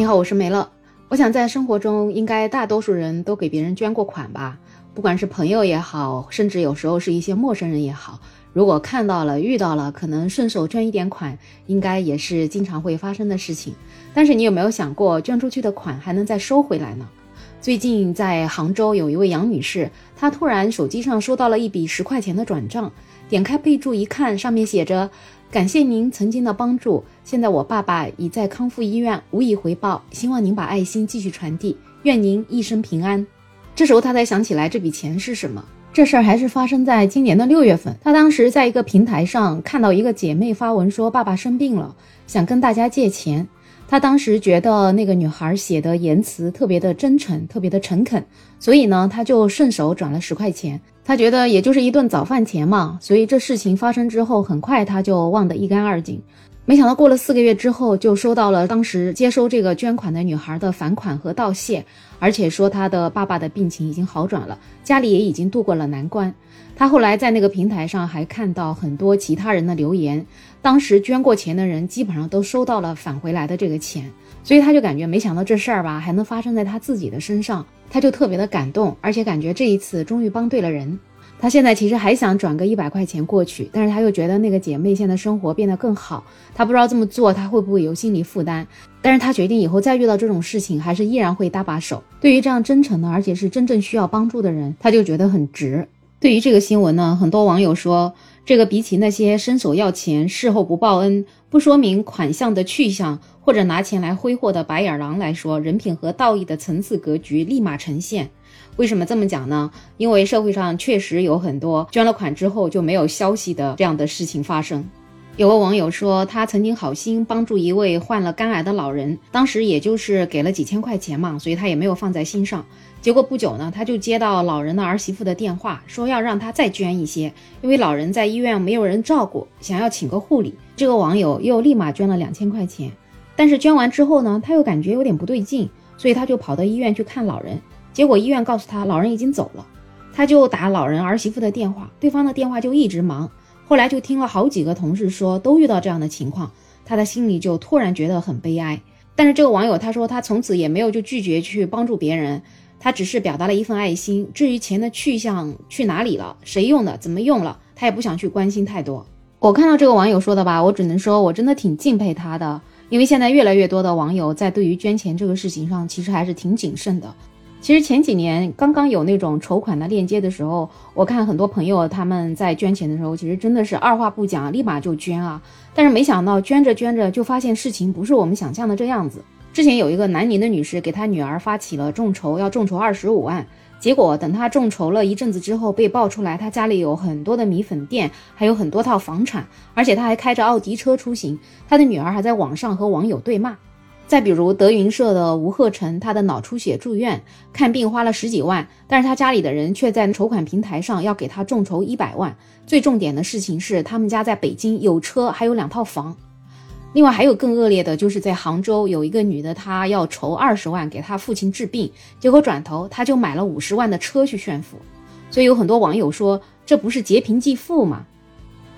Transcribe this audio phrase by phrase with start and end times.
[0.00, 0.66] 你好，我是梅乐。
[1.10, 4.58] 我想在生活中，应该大多数人都给别人捐过款吧，
[4.94, 8.18] 不管是朋友也好，甚至有时候是一些陌生人也好。
[8.54, 11.36] 如果看到了、遇到了，可能顺手捐一点款，
[11.66, 13.74] 应该也是经常会发生的事情。
[14.14, 17.06] 但是你有没有想过，捐出去的款还能再收回来呢？
[17.60, 22.90] 最近在杭州有一位杨女士，她突然手机上收到了一笔十块钱的转账，
[23.28, 25.10] 点开备注一看，上面写着。
[25.50, 33.26] 感谢您曾经的帮助，现在我爸爸已在康复医院，无以回报，希望您把爱心继续传递，愿您一生平安。
[33.74, 37.94] 这时候他才想起来这笔钱是什么，这事儿还是发生在今年的六月份。
[38.00, 41.94] 他当时在一个平台上看到一个姐妹发文说爸爸生病了，
[42.26, 43.46] 想跟大家借钱。
[43.90, 48.24] 他当时觉得那个女孩写的言辞特别的真诚，特别的诚恳，
[48.60, 50.80] 所以呢，他就顺手转了十块钱。
[51.04, 56.22] 他觉得也就是一顿早饭钱嘛，所以这事情发生之后，很快他就忘得一干二净。
[56.66, 61.84] 没想到过了四个月之后，就收到了当时接收这个捐款的女孩的返款和道谢，
[62.20, 66.32] 而且说她的爸爸的病情已经好转了，家里也已经度过了难关。
[66.76, 70.24] 他后来在那个平台上还看到很多其他人的留言，
[70.62, 74.10] 当时捐过钱的人基本上都收到了返回来的这个钱，
[74.44, 77.64] 所以他就感觉没想到这事儿吧还能发生在他自己的身上。
[77.92, 80.96] 他就特别的感动，而且感觉这一次终于帮对了人。
[81.40, 86.22] 他现在其实还想转个一百块钱过去，但是他又觉得那个姐妹现在生活变得更好，
[86.54, 88.64] 他不知道这么做他会不会有心理负担。
[89.02, 92.00] 但是他决定以后再遇到这种事情，还是依然会搭把手。
[92.20, 95.88] 对于这样真诚的，而且是真正需要帮助的人，他就觉得很值。
[96.20, 108.28] 对于这个新闻呢，很多网友说，这个比起那些伸手要钱、事后不报恩、不说明款项的去向或者拿钱来挥霍的白眼狼来说，人品和道义的层次格局立马呈现。
[108.76, 109.70] 为什么这么讲呢？
[109.98, 114.88] 因为社会上确实有很多捐了款之后就没有消息的这样的事情发生。
[115.36, 122.64] 有个网友说，他曾经好心帮助一位患了肝癌的老人，当时也就是给了几千块钱嘛，所以他也没有放在心上。
[123.00, 127.32] 结果不久呢，他就接到老人的儿媳妇的电话，说要让他再捐一些，
[127.62, 130.54] 因为老人在医院没有人照顾，想要请个护理。
[130.76, 132.92] 这个网友又立马捐了两千块钱，
[133.34, 137.58] 但是捐完之后呢，他又感觉有点不对劲，所以他就跑到医院去看老人。
[137.94, 139.66] 结果医院告诉他，老人已经走了。
[140.12, 143.30] 他就打老人儿媳妇的电话，对方的电话就一直忙。
[143.66, 146.50] 后来就听了好几个同事说都遇到这样的情况，
[146.84, 148.82] 他的心里就突然觉得很悲哀。
[149.16, 152.42] 但是这个网友他说，他从此也没有就拒绝去帮助别人。
[152.80, 159.06] 他只是表达了一份爱心，至于钱的去向去哪里了，谁用的，怎么用了，他也不想去关心太多。
[159.38, 167.14] 我看到这个网友说的吧，我只能说我真的挺敬佩他的，因为现在越来越多的网友在对于捐钱这个事情上，其实还是挺谨慎的。
[167.62, 175.42] 其实前几年刚刚有那种筹款的链接的时候，我看很多朋友他们在捐钱的时候，其实真的是二话不讲，立马就捐啊。
[175.74, 179.22] 但是没想到捐着捐着，就发现事情不是我们想象的这样子。
[179.52, 183.46] 之前有一个南宁的女士给她女儿发起了众筹，要众筹二十五万。
[183.80, 191.38] 结果等她众筹了一阵子之后，被爆出来她家里有很多的米粉店，还有很多套房产，而且她还开着奥迪车出行。
[191.68, 193.56] 她的女儿还在网上和网友对骂。
[194.06, 197.22] 再比如德云社的吴鹤成，他的脑出血住院
[197.52, 202.36] 看病花了十几万，但是他家里的人却在筹款平台上要给他众筹一百万。
[202.66, 206.16] 最重点的事情是，他们家在北京有车，还有两套房。
[206.92, 214.76] 另外还有更恶劣的，就是在杭州有一个女的，她要筹二十万给她父亲治病，结果转头她就买了五十万的车去炫富。
[215.30, 218.04] 所以有很多网友说，这不是劫贫济富吗？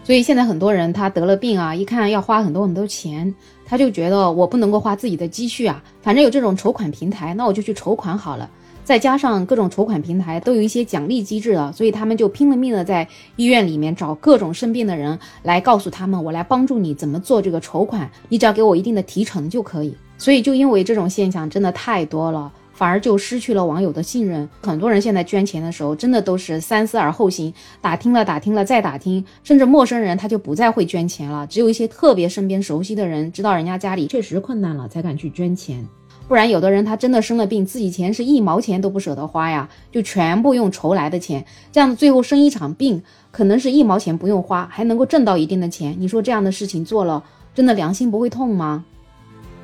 [0.04, 3.34] 所以现在很多人他得了病啊，一看要花很多很多钱，
[3.64, 8.50] 他就觉得我不能够花自己的积蓄啊，反正有这种筹款平台，那我就去筹款好了。
[8.84, 13.06] 再加上各种筹款平台都有一些奖励机制的，所以他们就拼了命的在
[13.37, 19.94] 医院里面找各种生病的人来告诉他们，我来帮助你怎么做这个筹款，你只要给我一定的提成就可以。
[20.19, 24.48] 所以就因为这种现象真的太多了，反而就失去了网友的信任。
[24.62, 35.84] 很多人现在捐钱的时候，真的都是三思而后行，打听了打听了再打听，甚至陌生人他就不再会捐钱了，只有一些特别身边熟悉的人知道人家家里确实困难了，才敢去捐钱。
[36.32, 45.94] 不然，有的人他真的生了病，自己钱是一毛钱都不舍得花呀，就全部用筹来的钱，这样子最后生一场病，可能是一毛钱不用花，还能够挣到一定的钱。
[45.98, 47.22] 你说这样的事情做了，
[47.54, 48.86] 真的良心不会痛吗？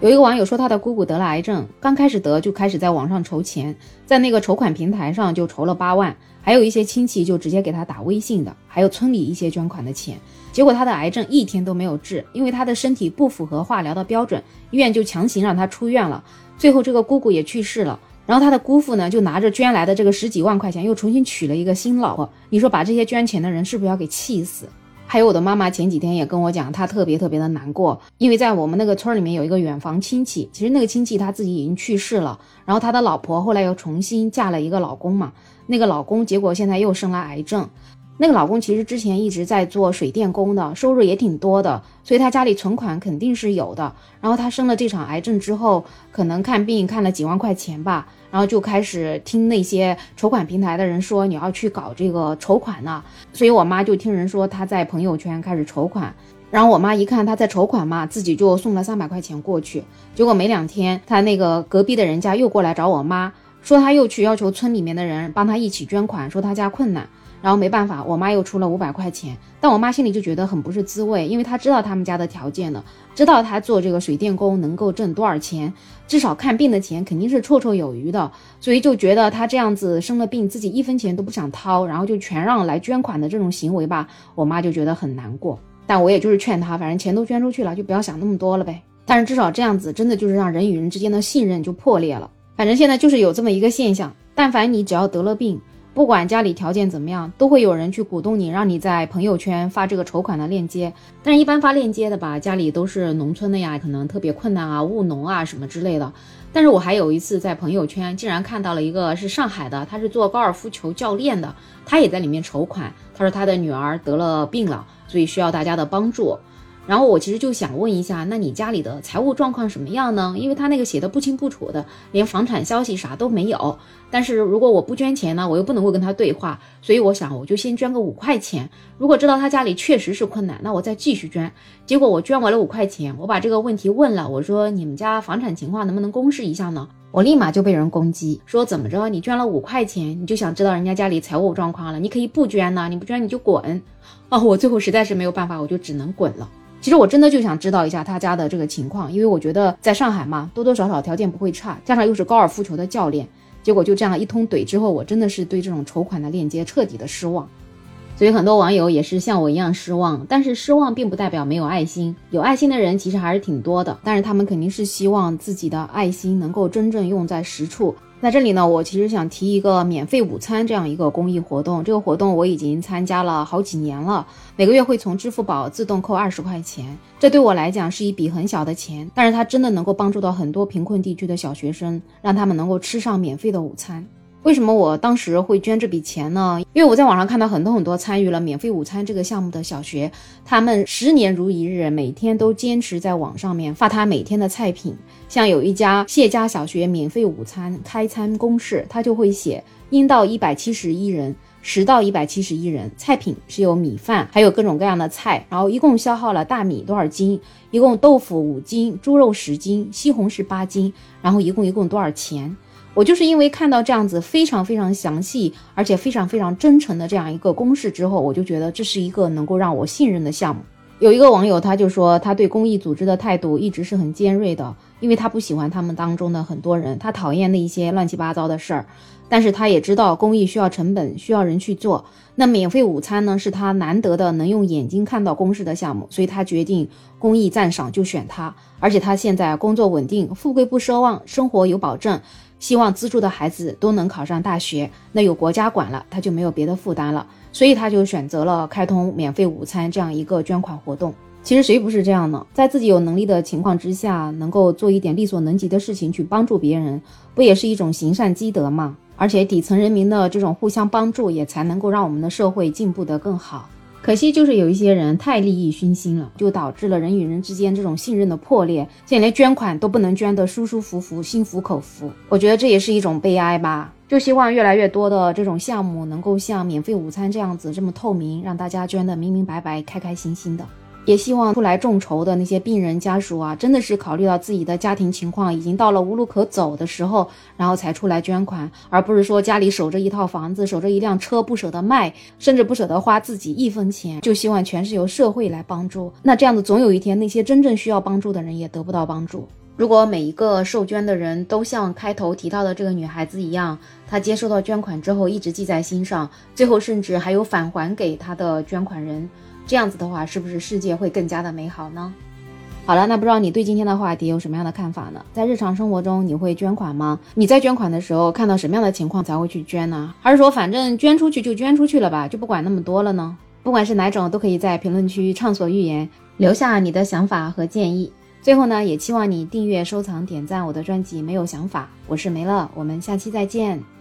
[0.00, 3.74] 有一个网友说，他的姑姑得了癌症，刚开始得就开始在网上筹钱，
[4.06, 10.16] 在那个筹款平台上就筹了八万，还有一些亲戚就直接给他打微信的，还有村里一些捐款的钱。
[10.52, 14.40] 结果他的癌症一天都没有治，因为他的身体不符合化疗的标准，
[14.70, 16.22] 医院就强行让他出院了。
[16.56, 22.30] 最后这个姑姑也去世了，然后他的姑父呢就拿着捐来的这个十几万块钱，又重新娶了一个新老婆。
[22.50, 24.68] 你说把这些捐钱的人是不是要给气死？
[25.10, 35.32] 还有我的妈妈前几天也跟我讲，她特别特别的难过，因为在我们那个村里面有一个远房亲戚，其实那个亲戚他自己已经去世了，然后他的老婆后来又重新嫁了一个老公嘛，
[35.66, 37.66] 那个老公结果现在又生了癌症。
[38.20, 43.94] 那个老公其实之前一直在做水电工的，收入也挺多的，所以他家里存款肯定是有的。
[44.20, 53.02] 然后他生了这场癌症之后，可能看病看了几万块钱吧，然后就开始听那些筹款平台的人说你要去搞这个筹款呢。
[53.32, 56.12] 所以我妈就听人说他在朋友圈开始筹款，
[56.50, 59.84] 然后我妈一看他在筹款嘛，自己就送了三百块钱过去。
[60.16, 63.32] 结果没两天，他那个隔壁的人家又过来找我妈，
[63.62, 67.08] 说他又去要求村里面的人帮他一起捐款，说他家困难。
[67.40, 72.82] 然后没办法，我妈又出了五百块钱，但我妈心里就觉得很不是滋味，因为她知道他们家的条件的，
[73.14, 75.72] 知道他做这个水电工能够挣多少钱，
[76.06, 78.30] 至少看病的钱肯定是绰绰有余的，
[78.60, 85.58] 所以就觉得他这样子生了病，自己一分钱都不想掏，然后就全让来捐款的这种行为吧，我妈就觉得很难过。
[85.86, 88.82] 但我也就是劝他，反正钱都捐出去了，就不要想那么多了呗。
[89.06, 92.30] 但是至少这样子，真的就是让人与人之间的信任就破裂了。
[92.56, 95.58] 反正现在就是有这么一个现象，但凡你只要得了病。
[95.98, 100.92] 不管家里条件怎么样，都会有人去鼓动你，让你在朋友圈发这个筹款的链接。
[101.24, 106.12] 但是，一般发链接的吧，家里都是农村的呀，可能特别困难啊，务农啊什么之类的。
[106.52, 111.52] 但是我还有一次在朋友圈，竟然看到了一个是上海的，他是做高尔夫球教练的，
[111.84, 112.92] 他也在里面筹款。
[113.12, 116.38] 他说他的女儿得了病了，所以需要大家的帮助。
[116.88, 120.34] 然后我其实就想问一下，那你家里的财务状况什么样呢？
[120.38, 123.78] 因为他那个写的不清不楚的，连房产消息啥都没有。
[124.10, 128.66] 但是如果我不捐钱呢，我又不能够跟他对话，所以我想我就先捐个五块钱。
[128.96, 131.52] 如果知道他家里确实是困难，那我再继续捐。
[131.84, 136.88] 结果我捐完了五块钱，我把这个问题问了，我说你们家房产情况能不能公示一下呢？
[137.10, 142.00] 我立马就被人攻击，说怎么着你捐了五块钱，你就想知道人家家里财务状况了？
[142.00, 143.82] 你可以不捐呢，你不捐你就滚。
[144.28, 146.48] 哦，我最后实在是没有办法，我就只能滚了。
[146.80, 153.26] 其实我真的就想知道一下他家的这个情况，因为我觉得在上海嘛，多多少少条件不会差，加上又是高尔夫球的教练，
[153.62, 157.48] 结果就这样一通怼之后，我真的是对这种筹款的链接彻底的失望。
[158.16, 167.94] 所以很多网友也是像我一样失望，但是失望并不代表没有爱心，有爱心的人其实还是挺多的，但是他们肯定是希望自己的爱心能够真正用在实处。
[168.20, 171.84] 在这里呢，我其实想提一个免费午餐这样一个公益活动。
[171.84, 174.26] 这个活动我已经参加了好几年了，
[174.56, 184.04] 每个月会从支付宝自动扣二十块钱，这对我来讲是一笔很小的钱，但是它真的能够帮助到很多贫困地区的小学生，让他们能够吃上免费的午餐。
[184.44, 186.60] 为什么我当时会捐这笔钱呢？
[186.72, 190.10] 因为我在网上看到很多很多参与了免费午餐这个项目的小学，
[190.44, 194.96] 他们十年如一日，每天都坚持在网上面发他每天的菜品。
[195.28, 207.38] 像有一家谢家小学免费午餐开餐公示，他就会写应到一百七十一人，十到一百七十一人，菜品是有米饭，还有各种各样的菜，然后一共消耗了大米多少斤，
[207.72, 212.56] 一共豆腐五斤，猪肉十斤，西红柿八斤，然后一共一共多少钱？
[212.98, 220.60] 我就是因为看到这样子非常非常详细，而且非常非常真诚的这样一个公式之后，我就觉得这是一个能够让我信任的项目。
[220.98, 228.84] 有一个网友他就说，他对公益组织的态度一直是很尖锐的，因为他不喜欢他们当中的很多人，他讨厌那一些乱七八糟的事儿。
[229.28, 232.04] 但是他也知道公益需要成本，需要人去做。
[232.34, 236.88] 那免费午餐呢，是他难得的能用眼睛看到公式的项目，所以他决定
[237.20, 238.52] 公益赞赏就选他。
[238.80, 242.20] 而且他现在工作稳定，富贵不奢望，生活有保证。
[242.58, 251.14] 希望资助的孩子都能考上大学，那有国家管了，他就没有别的负担了，所以他就选择了开通免费午餐这样一个捐款活动。
[251.42, 252.44] 其实谁不是这样呢？
[252.52, 257.00] 在自己有能力的情况之下，能够做一点力所能及的事情去帮助别人，
[257.34, 258.96] 不也是一种行善积德吗？
[259.16, 263.68] 而且底层人民的这种互相帮助，也才能够让我们的社会进步得更好。
[264.08, 272.10] 可惜就是有一些人太利益熏心了，就导致了人与人之间这种信任的破裂，现在连捐款都不能捐得舒舒服服、心服口服。
[272.30, 273.92] 我觉得这也是一种悲哀吧。
[274.08, 280.64] 就希望越来越多的这种项目能够像免费午餐这样子这么透明，让大家捐得明明白白、开开心心的。
[281.08, 296.12] 也希望出来众筹的那些病人家属啊，真的是考虑到自己的家庭情况，已经到了无路可走的时候，然后才出来捐款，而不是说家里守着一套房子，守着一辆车不舍得卖，甚至不舍得花自己一分钱，就希望全是由社会来帮助。
[296.22, 299.48] 那这样子，总有一天那些真正需要帮助的人也得不到帮助。
[299.78, 309.26] 如果每一个受捐的人都像开头提到的这个女孩子一样，她接收到捐款之后一直记在心上，最后甚至还有返还给她的捐款人。
[309.68, 312.12] 这样子的话，是不是世界会更加的美好呢？
[312.86, 315.22] 好了，那不知道你对今天的话题有什么样的看法呢？
[315.34, 317.20] 在日常生活中，你会捐款吗？
[317.34, 320.14] 你在捐款的时候看到什么样的情况才会去捐呢？
[320.22, 323.36] 还是说反正捐出去就捐出去了吧，就不管那么多了呢？
[323.62, 326.08] 不管是哪种，都可以在评论区畅所欲言，
[326.38, 328.10] 留下你的想法和建议。
[328.40, 331.20] 最后呢，也期望你订阅、收藏、点赞我的专辑。
[331.20, 333.97] 没有想法，我是梅乐，我们下期再见。